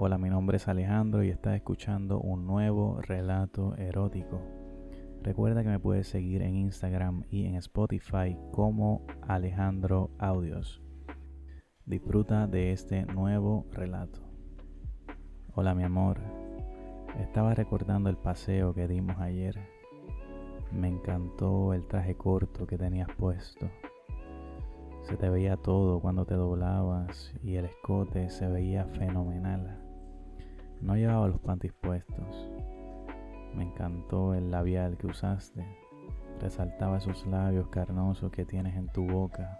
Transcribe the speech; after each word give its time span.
Hola, 0.00 0.16
mi 0.16 0.30
nombre 0.30 0.58
es 0.58 0.68
Alejandro 0.68 1.24
y 1.24 1.28
estás 1.28 1.56
escuchando 1.56 2.20
un 2.20 2.46
nuevo 2.46 3.00
relato 3.00 3.74
erótico. 3.74 4.40
Recuerda 5.24 5.64
que 5.64 5.70
me 5.70 5.80
puedes 5.80 6.06
seguir 6.06 6.42
en 6.42 6.54
Instagram 6.54 7.24
y 7.32 7.46
en 7.46 7.56
Spotify 7.56 8.38
como 8.52 9.04
Alejandro 9.26 10.12
Audios. 10.20 10.80
Disfruta 11.84 12.46
de 12.46 12.70
este 12.70 13.06
nuevo 13.06 13.66
relato. 13.72 14.20
Hola 15.56 15.74
mi 15.74 15.82
amor, 15.82 16.20
estaba 17.18 17.52
recordando 17.54 18.08
el 18.08 18.18
paseo 18.18 18.74
que 18.74 18.86
dimos 18.86 19.18
ayer. 19.18 19.58
Me 20.70 20.86
encantó 20.86 21.74
el 21.74 21.88
traje 21.88 22.14
corto 22.14 22.68
que 22.68 22.78
tenías 22.78 23.08
puesto. 23.18 23.68
Se 25.02 25.16
te 25.16 25.28
veía 25.28 25.56
todo 25.56 25.98
cuando 25.98 26.24
te 26.24 26.34
doblabas 26.34 27.34
y 27.42 27.56
el 27.56 27.64
escote 27.64 28.30
se 28.30 28.46
veía 28.46 28.84
fenomenal. 28.84 29.87
No 30.80 30.96
llevaba 30.96 31.28
los 31.28 31.40
panties 31.40 31.72
puestos. 31.72 32.50
Me 33.54 33.64
encantó 33.64 34.34
el 34.34 34.50
labial 34.50 34.96
que 34.96 35.08
usaste. 35.08 35.66
Resaltaba 36.40 36.98
esos 36.98 37.26
labios 37.26 37.68
carnosos 37.68 38.30
que 38.30 38.44
tienes 38.44 38.76
en 38.76 38.88
tu 38.88 39.04
boca 39.04 39.58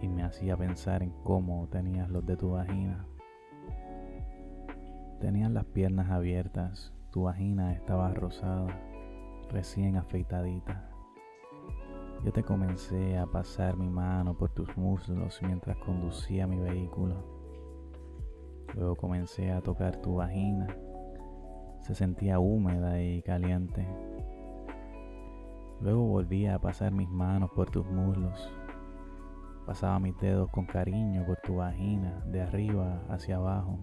y 0.00 0.08
me 0.08 0.22
hacía 0.22 0.56
pensar 0.56 1.02
en 1.02 1.10
cómo 1.24 1.66
tenías 1.68 2.08
los 2.08 2.24
de 2.24 2.36
tu 2.36 2.50
vagina. 2.50 3.04
Tenías 5.20 5.50
las 5.50 5.64
piernas 5.64 6.10
abiertas, 6.10 6.92
tu 7.10 7.24
vagina 7.24 7.72
estaba 7.72 8.14
rosada, 8.14 8.68
recién 9.50 9.96
afeitadita. 9.96 10.88
Yo 12.24 12.32
te 12.32 12.44
comencé 12.44 13.18
a 13.18 13.26
pasar 13.26 13.76
mi 13.76 13.88
mano 13.88 14.36
por 14.36 14.50
tus 14.50 14.76
muslos 14.76 15.40
mientras 15.42 15.76
conducía 15.78 16.46
mi 16.46 16.58
vehículo. 16.58 17.37
Luego 18.78 18.94
comencé 18.94 19.50
a 19.50 19.60
tocar 19.60 19.96
tu 19.96 20.14
vagina. 20.14 20.68
Se 21.80 21.96
sentía 21.96 22.38
húmeda 22.38 23.02
y 23.02 23.22
caliente. 23.22 23.84
Luego 25.80 26.06
volví 26.06 26.46
a 26.46 26.60
pasar 26.60 26.92
mis 26.92 27.08
manos 27.08 27.50
por 27.56 27.70
tus 27.70 27.84
muslos. 27.86 28.52
Pasaba 29.66 29.98
mis 29.98 30.16
dedos 30.18 30.48
con 30.50 30.64
cariño 30.64 31.26
por 31.26 31.38
tu 31.38 31.56
vagina, 31.56 32.22
de 32.26 32.40
arriba 32.40 33.02
hacia 33.08 33.36
abajo. 33.36 33.80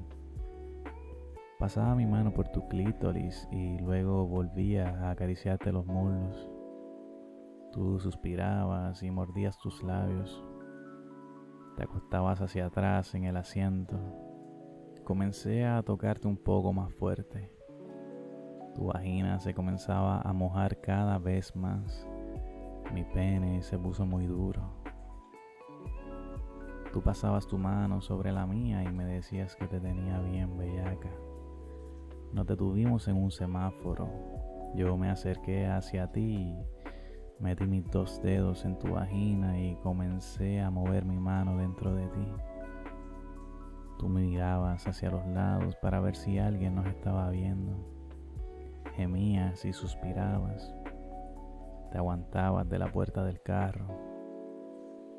Pasaba 1.60 1.94
mi 1.96 2.06
mano 2.06 2.34
por 2.34 2.48
tu 2.48 2.66
clítoris 2.70 3.50
y 3.52 3.78
luego 3.80 4.26
volvía 4.26 4.98
a 5.02 5.12
acariciarte 5.12 5.74
los 5.74 5.86
muslos. 5.86 6.50
Tú 7.74 8.00
suspirabas 8.00 9.04
y 9.04 9.12
mordías 9.12 9.58
tus 9.60 9.84
labios. 9.84 10.42
Te 11.76 11.84
acostabas 11.84 12.40
hacia 12.40 12.68
atrás 12.68 13.14
en 13.14 13.26
el 13.26 13.36
asiento 13.36 14.00
comencé 15.06 15.64
a 15.64 15.84
tocarte 15.84 16.28
un 16.28 16.36
poco 16.36 16.74
más 16.74 16.92
fuerte. 16.96 17.52
Tu 18.74 18.86
vagina 18.88 19.40
se 19.40 19.54
comenzaba 19.54 20.20
a 20.20 20.34
mojar 20.34 20.82
cada 20.82 21.20
vez 21.20 21.56
más. 21.56 22.08
Mi 22.92 23.04
pene 23.04 23.62
se 23.62 23.78
puso 23.78 24.06
muy 24.06 24.26
duro. 24.26 24.64
Tú 26.92 27.02
pasabas 27.02 27.46
tu 27.46 27.58
mano 27.58 28.02
sobre 28.02 28.32
la 28.32 28.48
mía 28.48 28.84
y 28.84 28.92
me 28.92 29.06
decías 29.06 29.56
que 29.56 29.68
te 29.68 29.80
tenía 29.80 30.20
bien 30.20 30.58
bellaca. 30.58 31.12
Nos 32.34 32.48
detuvimos 32.48 33.08
en 33.08 33.18
un 33.18 33.30
semáforo. 33.30 34.10
Yo 34.74 34.98
me 34.98 35.10
acerqué 35.10 35.68
hacia 35.68 36.12
ti, 36.12 36.58
metí 37.40 37.66
mis 37.66 37.90
dos 37.92 38.22
dedos 38.24 38.66
en 38.66 38.80
tu 38.80 38.94
vagina 38.94 39.60
y 39.60 39.76
comencé 39.84 40.62
a 40.62 40.72
mover 40.72 41.06
mi 41.06 41.20
mano 41.20 41.58
dentro 41.58 41.94
de 41.94 42.08
ti. 42.08 42.55
Tú 43.98 44.10
mirabas 44.10 44.86
hacia 44.88 45.10
los 45.10 45.26
lados 45.28 45.76
para 45.78 46.02
ver 46.02 46.16
si 46.16 46.38
alguien 46.38 46.76
nos 46.76 46.86
estaba 46.88 47.30
viendo. 47.30 47.78
Gemías 48.96 49.64
y 49.64 49.72
suspirabas. 49.72 50.76
Te 51.92 51.98
aguantabas 51.98 52.68
de 52.68 52.80
la 52.80 52.92
puerta 52.92 53.24
del 53.24 53.42
carro. 53.42 53.88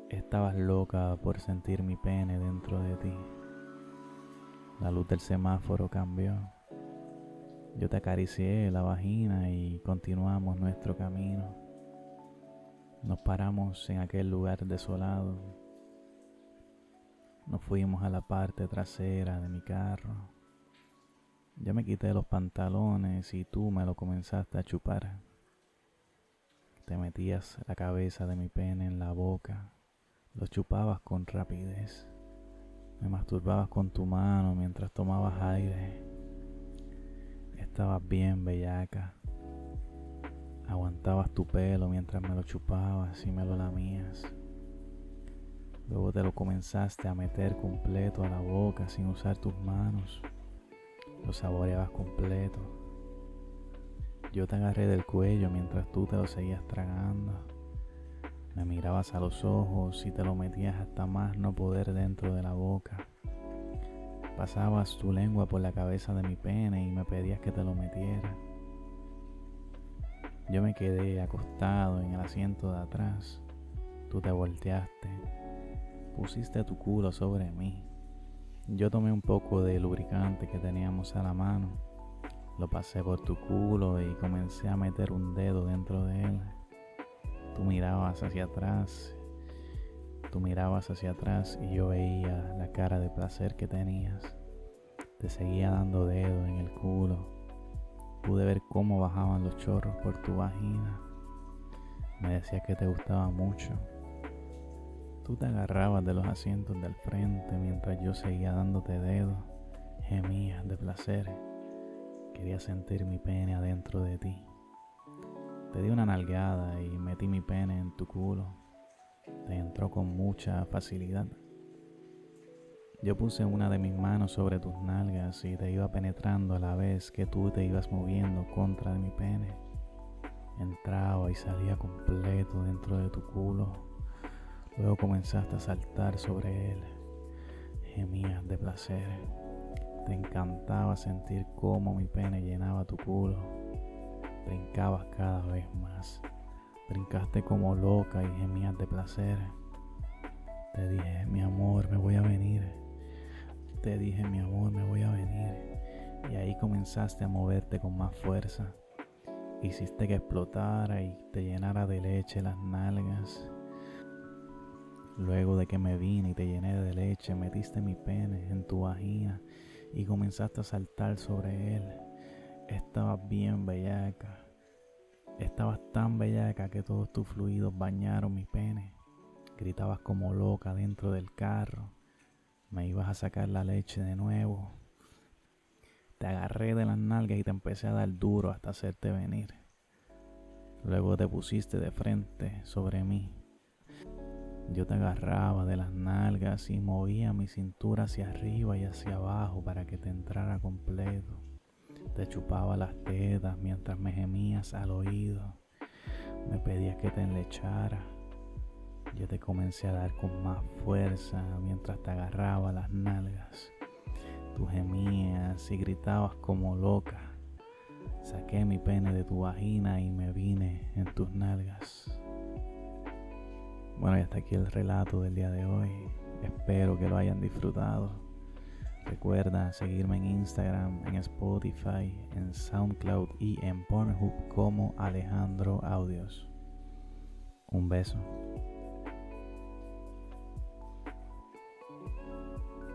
Estabas 0.09 0.55
loca 0.55 1.17
por 1.23 1.39
sentir 1.39 1.81
mi 1.81 1.95
pene 1.95 2.37
dentro 2.37 2.79
de 2.79 2.95
ti. 2.97 3.17
La 4.79 4.91
luz 4.91 5.07
del 5.07 5.19
semáforo 5.19 5.89
cambió. 5.89 6.51
Yo 7.77 7.89
te 7.89 7.97
acaricié 7.97 8.69
la 8.69 8.83
vagina 8.83 9.49
y 9.49 9.79
continuamos 9.79 10.59
nuestro 10.59 10.95
camino. 10.95 11.55
Nos 13.01 13.19
paramos 13.19 13.89
en 13.89 13.99
aquel 13.99 14.29
lugar 14.29 14.65
desolado 14.65 15.66
nos 17.47 17.61
fuimos 17.61 18.03
a 18.03 18.09
la 18.09 18.21
parte 18.21 18.67
trasera 18.67 19.39
de 19.39 19.49
mi 19.49 19.61
carro. 19.61 20.29
Ya 21.55 21.73
me 21.73 21.85
quité 21.85 22.13
los 22.13 22.25
pantalones 22.25 23.33
y 23.33 23.45
tú 23.45 23.71
me 23.71 23.85
lo 23.85 23.95
comenzaste 23.95 24.57
a 24.57 24.63
chupar. 24.63 25.19
Te 26.85 26.97
metías 26.97 27.57
la 27.67 27.75
cabeza 27.75 28.27
de 28.27 28.35
mi 28.35 28.49
pene 28.49 28.85
en 28.85 28.99
la 28.99 29.11
boca, 29.11 29.71
lo 30.33 30.47
chupabas 30.47 30.99
con 31.01 31.25
rapidez. 31.25 32.07
Me 33.01 33.09
masturbabas 33.09 33.69
con 33.69 33.91
tu 33.91 34.05
mano 34.05 34.55
mientras 34.55 34.91
tomabas 34.91 35.41
aire. 35.41 36.03
Estabas 37.57 38.05
bien 38.07 38.45
bellaca. 38.45 39.15
Aguantabas 40.67 41.31
tu 41.33 41.45
pelo 41.45 41.89
mientras 41.89 42.21
me 42.21 42.35
lo 42.35 42.43
chupabas 42.43 43.25
y 43.25 43.31
me 43.31 43.45
lo 43.45 43.55
lamías. 43.55 44.36
Luego 45.89 46.11
te 46.11 46.21
lo 46.21 46.33
comenzaste 46.33 47.07
a 47.07 47.15
meter 47.15 47.55
completo 47.55 48.23
a 48.23 48.29
la 48.29 48.39
boca 48.39 48.89
sin 48.89 49.07
usar 49.07 49.37
tus 49.37 49.57
manos. 49.59 50.21
Lo 51.25 51.31
saboreabas 51.31 51.89
completo. 51.91 52.59
Yo 54.33 54.47
te 54.47 54.57
agarré 54.57 54.85
del 54.85 55.05
cuello 55.05 55.49
mientras 55.49 55.89
tú 55.93 56.05
te 56.05 56.17
lo 56.17 56.27
seguías 56.27 56.65
tragando. 56.67 57.39
Me 58.53 58.65
mirabas 58.65 59.15
a 59.15 59.21
los 59.21 59.45
ojos 59.45 60.05
y 60.05 60.11
te 60.11 60.25
lo 60.25 60.35
metías 60.35 60.75
hasta 60.75 61.05
más 61.05 61.37
no 61.37 61.53
poder 61.53 61.93
dentro 61.93 62.35
de 62.35 62.43
la 62.43 62.51
boca. 62.51 62.97
Pasabas 64.35 64.97
tu 64.97 65.13
lengua 65.13 65.47
por 65.47 65.61
la 65.61 65.71
cabeza 65.71 66.13
de 66.13 66.27
mi 66.27 66.35
pene 66.35 66.85
y 66.85 66.91
me 66.91 67.05
pedías 67.05 67.39
que 67.39 67.51
te 67.51 67.63
lo 67.63 67.73
metiera. 67.73 68.35
Yo 70.49 70.61
me 70.61 70.73
quedé 70.73 71.21
acostado 71.21 72.01
en 72.01 72.13
el 72.13 72.19
asiento 72.19 72.71
de 72.71 72.79
atrás. 72.79 73.41
Tú 74.09 74.21
te 74.21 74.31
volteaste 74.31 75.46
pusiste 76.17 76.63
tu 76.63 76.79
culo 76.79 77.11
sobre 77.11 77.51
mí. 77.51 77.85
Yo 78.67 78.89
tomé 78.89 79.11
un 79.11 79.21
poco 79.21 79.61
de 79.61 79.79
lubricante 79.79 80.47
que 80.47 80.57
teníamos 80.57 81.15
a 81.15 81.21
la 81.21 81.33
mano, 81.33 81.69
lo 82.57 82.67
pasé 82.67 83.03
por 83.03 83.21
tu 83.21 83.39
culo 83.39 84.01
y 84.01 84.15
comencé 84.15 84.67
a 84.67 84.75
meter 84.75 85.11
un 85.11 85.35
dedo 85.35 85.67
dentro 85.67 86.05
de 86.05 86.23
él. 86.23 86.41
Tú 87.55 87.63
mirabas 87.63 88.23
hacia 88.23 88.45
atrás, 88.45 89.15
tú 90.31 90.39
mirabas 90.39 90.89
hacia 90.89 91.11
atrás 91.11 91.59
y 91.61 91.75
yo 91.75 91.89
veía 91.89 92.55
la 92.57 92.71
cara 92.71 92.99
de 92.99 93.11
placer 93.11 93.55
que 93.55 93.67
tenías. 93.67 94.35
Te 95.19 95.29
seguía 95.29 95.69
dando 95.69 96.07
dedo 96.07 96.45
en 96.47 96.57
el 96.57 96.73
culo. 96.73 97.27
Pude 98.23 98.43
ver 98.43 98.61
cómo 98.69 98.99
bajaban 98.99 99.43
los 99.43 99.55
chorros 99.57 99.95
por 99.97 100.19
tu 100.23 100.35
vagina. 100.35 100.99
Me 102.21 102.33
decía 102.33 102.61
que 102.65 102.75
te 102.75 102.87
gustaba 102.87 103.29
mucho. 103.29 103.73
Tú 105.27 105.35
te 105.35 105.45
agarrabas 105.45 106.05
de 106.05 106.13
los 106.13 106.25
asientos 106.25 106.79
del 106.81 106.95
frente 106.95 107.57
mientras 107.57 107.99
yo 107.99 108.13
seguía 108.13 108.53
dándote 108.53 108.97
dedos, 108.97 109.37
gemías 110.03 110.65
de 110.65 110.77
placer. 110.77 111.29
Quería 112.33 112.61
sentir 112.61 113.05
mi 113.05 113.19
pene 113.19 113.53
adentro 113.53 114.03
de 114.03 114.17
ti. 114.19 114.41
Te 115.73 115.81
di 115.81 115.89
una 115.89 116.05
nalgada 116.05 116.81
y 116.81 116.97
metí 116.97 117.27
mi 117.27 117.41
pene 117.41 117.77
en 117.77 117.93
tu 117.97 118.07
culo. 118.07 118.55
Te 119.47 119.55
entró 119.55 119.91
con 119.91 120.15
mucha 120.15 120.65
facilidad. 120.67 121.27
Yo 123.03 123.17
puse 123.17 123.43
una 123.43 123.69
de 123.69 123.79
mis 123.79 123.93
manos 123.93 124.31
sobre 124.31 124.61
tus 124.61 124.79
nalgas 124.81 125.43
y 125.43 125.57
te 125.57 125.69
iba 125.69 125.91
penetrando 125.91 126.55
a 126.55 126.59
la 126.59 126.75
vez 126.75 127.11
que 127.11 127.25
tú 127.25 127.51
te 127.51 127.65
ibas 127.65 127.91
moviendo 127.91 128.47
contra 128.55 128.93
mi 128.93 129.11
pene. 129.11 129.57
Entraba 130.61 131.29
y 131.29 131.35
salía 131.35 131.75
completo 131.75 132.63
dentro 132.63 132.97
de 132.97 133.09
tu 133.09 133.21
culo 133.27 133.86
Luego 134.77 134.95
comenzaste 134.95 135.55
a 135.55 135.59
saltar 135.59 136.19
sobre 136.19 136.71
él. 136.71 136.83
Gemías 137.95 138.47
de 138.47 138.57
placer. 138.57 139.07
Te 140.05 140.13
encantaba 140.13 140.95
sentir 140.95 141.45
cómo 141.55 141.95
mi 141.95 142.07
pene 142.07 142.41
llenaba 142.41 142.85
tu 142.85 142.95
culo. 142.97 143.39
Brincabas 144.45 145.05
cada 145.17 145.41
vez 145.47 145.67
más. 145.75 146.21
Brincaste 146.89 147.43
como 147.43 147.75
loca 147.75 148.23
y 148.23 148.39
gemías 148.39 148.77
de 148.77 148.85
placer. 148.85 149.39
Te 150.75 150.89
dije, 150.89 151.25
mi 151.25 151.41
amor, 151.41 151.89
me 151.89 151.97
voy 151.97 152.15
a 152.15 152.21
venir. 152.21 152.71
Te 153.81 153.97
dije, 153.97 154.23
mi 154.27 154.39
amor, 154.39 154.71
me 154.71 154.83
voy 154.83 155.01
a 155.01 155.09
venir. 155.09 155.55
Y 156.29 156.35
ahí 156.35 156.55
comenzaste 156.59 157.23
a 157.23 157.27
moverte 157.27 157.79
con 157.79 157.97
más 157.97 158.15
fuerza. 158.19 158.75
Hiciste 159.63 160.07
que 160.07 160.15
explotara 160.15 161.01
y 161.01 161.17
te 161.33 161.43
llenara 161.43 161.87
de 161.87 161.99
leche 161.99 162.43
las 162.43 162.57
nalgas 162.59 163.49
Luego 165.17 165.57
de 165.57 165.65
que 165.65 165.79
me 165.79 165.97
vine 165.97 166.31
y 166.31 166.33
te 166.35 166.45
llené 166.45 166.79
de 166.79 166.93
leche, 166.93 167.33
metiste 167.33 167.81
mi 167.81 167.95
pene 167.95 168.49
en 168.51 168.65
tu 168.67 168.81
vagina 168.81 169.41
y 169.91 170.05
comenzaste 170.05 170.61
a 170.61 170.63
saltar 170.63 171.17
sobre 171.17 171.75
él. 171.75 171.83
Estabas 172.67 173.27
bien 173.27 173.65
bellaca. 173.65 174.45
Estabas 175.39 175.79
tan 175.91 176.19
bellaca 176.19 176.69
que 176.69 176.83
todos 176.83 177.11
tus 177.11 177.27
fluidos 177.27 177.75
bañaron 177.75 178.33
mi 178.33 178.45
pene. 178.45 178.93
Gritabas 179.57 179.99
como 179.99 180.35
loca 180.35 180.75
dentro 180.75 181.11
del 181.11 181.33
carro. 181.33 181.93
Me 182.69 182.87
ibas 182.87 183.09
a 183.09 183.15
sacar 183.15 183.49
la 183.49 183.63
leche 183.63 184.03
de 184.03 184.15
nuevo. 184.15 184.75
Te 186.19 186.27
agarré 186.27 186.75
de 186.75 186.85
las 186.85 186.97
nalgas 186.97 187.39
y 187.39 187.43
te 187.43 187.49
empecé 187.49 187.87
a 187.87 187.93
dar 187.93 188.19
duro 188.19 188.51
hasta 188.51 188.69
hacerte 188.69 189.11
venir. 189.11 189.53
Luego 190.83 191.17
te 191.17 191.27
pusiste 191.27 191.79
de 191.79 191.91
frente 191.91 192.61
sobre 192.65 193.03
mí. 193.03 193.46
Yo 194.73 194.85
te 194.85 194.95
agarraba 194.95 195.65
de 195.65 195.77
las 195.77 195.91
nalgas 195.91 196.69
y 196.69 196.79
movía 196.79 197.33
mi 197.33 197.47
cintura 197.47 198.03
hacia 198.03 198.29
arriba 198.29 198.77
y 198.77 198.83
hacia 198.83 199.15
abajo 199.15 199.63
para 199.63 199.85
que 199.85 199.97
te 199.97 200.09
entrara 200.09 200.59
completo. 200.59 201.33
Te 202.15 202.27
chupaba 202.27 202.77
las 202.77 202.93
tetas 203.03 203.57
mientras 203.57 203.97
me 203.97 204.11
gemías 204.11 204.73
al 204.73 204.91
oído. 204.91 205.55
Me 206.49 206.59
pedías 206.59 206.97
que 206.97 207.09
te 207.09 207.21
enlechara. 207.21 208.03
Yo 209.15 209.27
te 209.27 209.39
comencé 209.39 209.87
a 209.87 209.93
dar 209.93 210.15
con 210.17 210.43
más 210.43 210.63
fuerza 210.83 211.41
mientras 211.59 212.01
te 212.03 212.11
agarraba 212.11 212.71
las 212.71 212.91
nalgas. 212.91 213.71
Tú 214.55 214.67
gemías 214.67 215.71
y 215.71 215.77
gritabas 215.77 216.35
como 216.35 216.75
loca. 216.75 217.31
Saqué 218.23 218.65
mi 218.65 218.77
pene 218.79 219.13
de 219.13 219.23
tu 219.23 219.39
vagina 219.39 220.01
y 220.01 220.11
me 220.11 220.31
vine 220.33 220.91
en 220.95 221.05
tus 221.13 221.31
nalgas. 221.31 222.16
Bueno, 223.99 224.19
y 224.19 224.21
hasta 224.21 224.37
aquí 224.37 224.55
el 224.55 224.67
relato 224.67 225.21
del 225.21 225.35
día 225.35 225.49
de 225.49 225.65
hoy. 225.65 225.89
Espero 226.43 226.97
que 226.99 227.09
lo 227.09 227.17
hayan 227.17 227.41
disfrutado. 227.41 228.11
Recuerda 229.05 229.71
seguirme 229.73 230.17
en 230.17 230.25
Instagram, 230.25 231.07
en 231.07 231.15
Spotify, 231.15 232.13
en 232.35 232.53
SoundCloud 232.53 233.29
y 233.39 233.57
en 233.65 233.85
Pornhub 233.87 234.33
como 234.49 234.93
Alejandro 234.97 235.83
Audios. 235.83 236.47
Un 237.69 237.89
beso. 237.89 238.19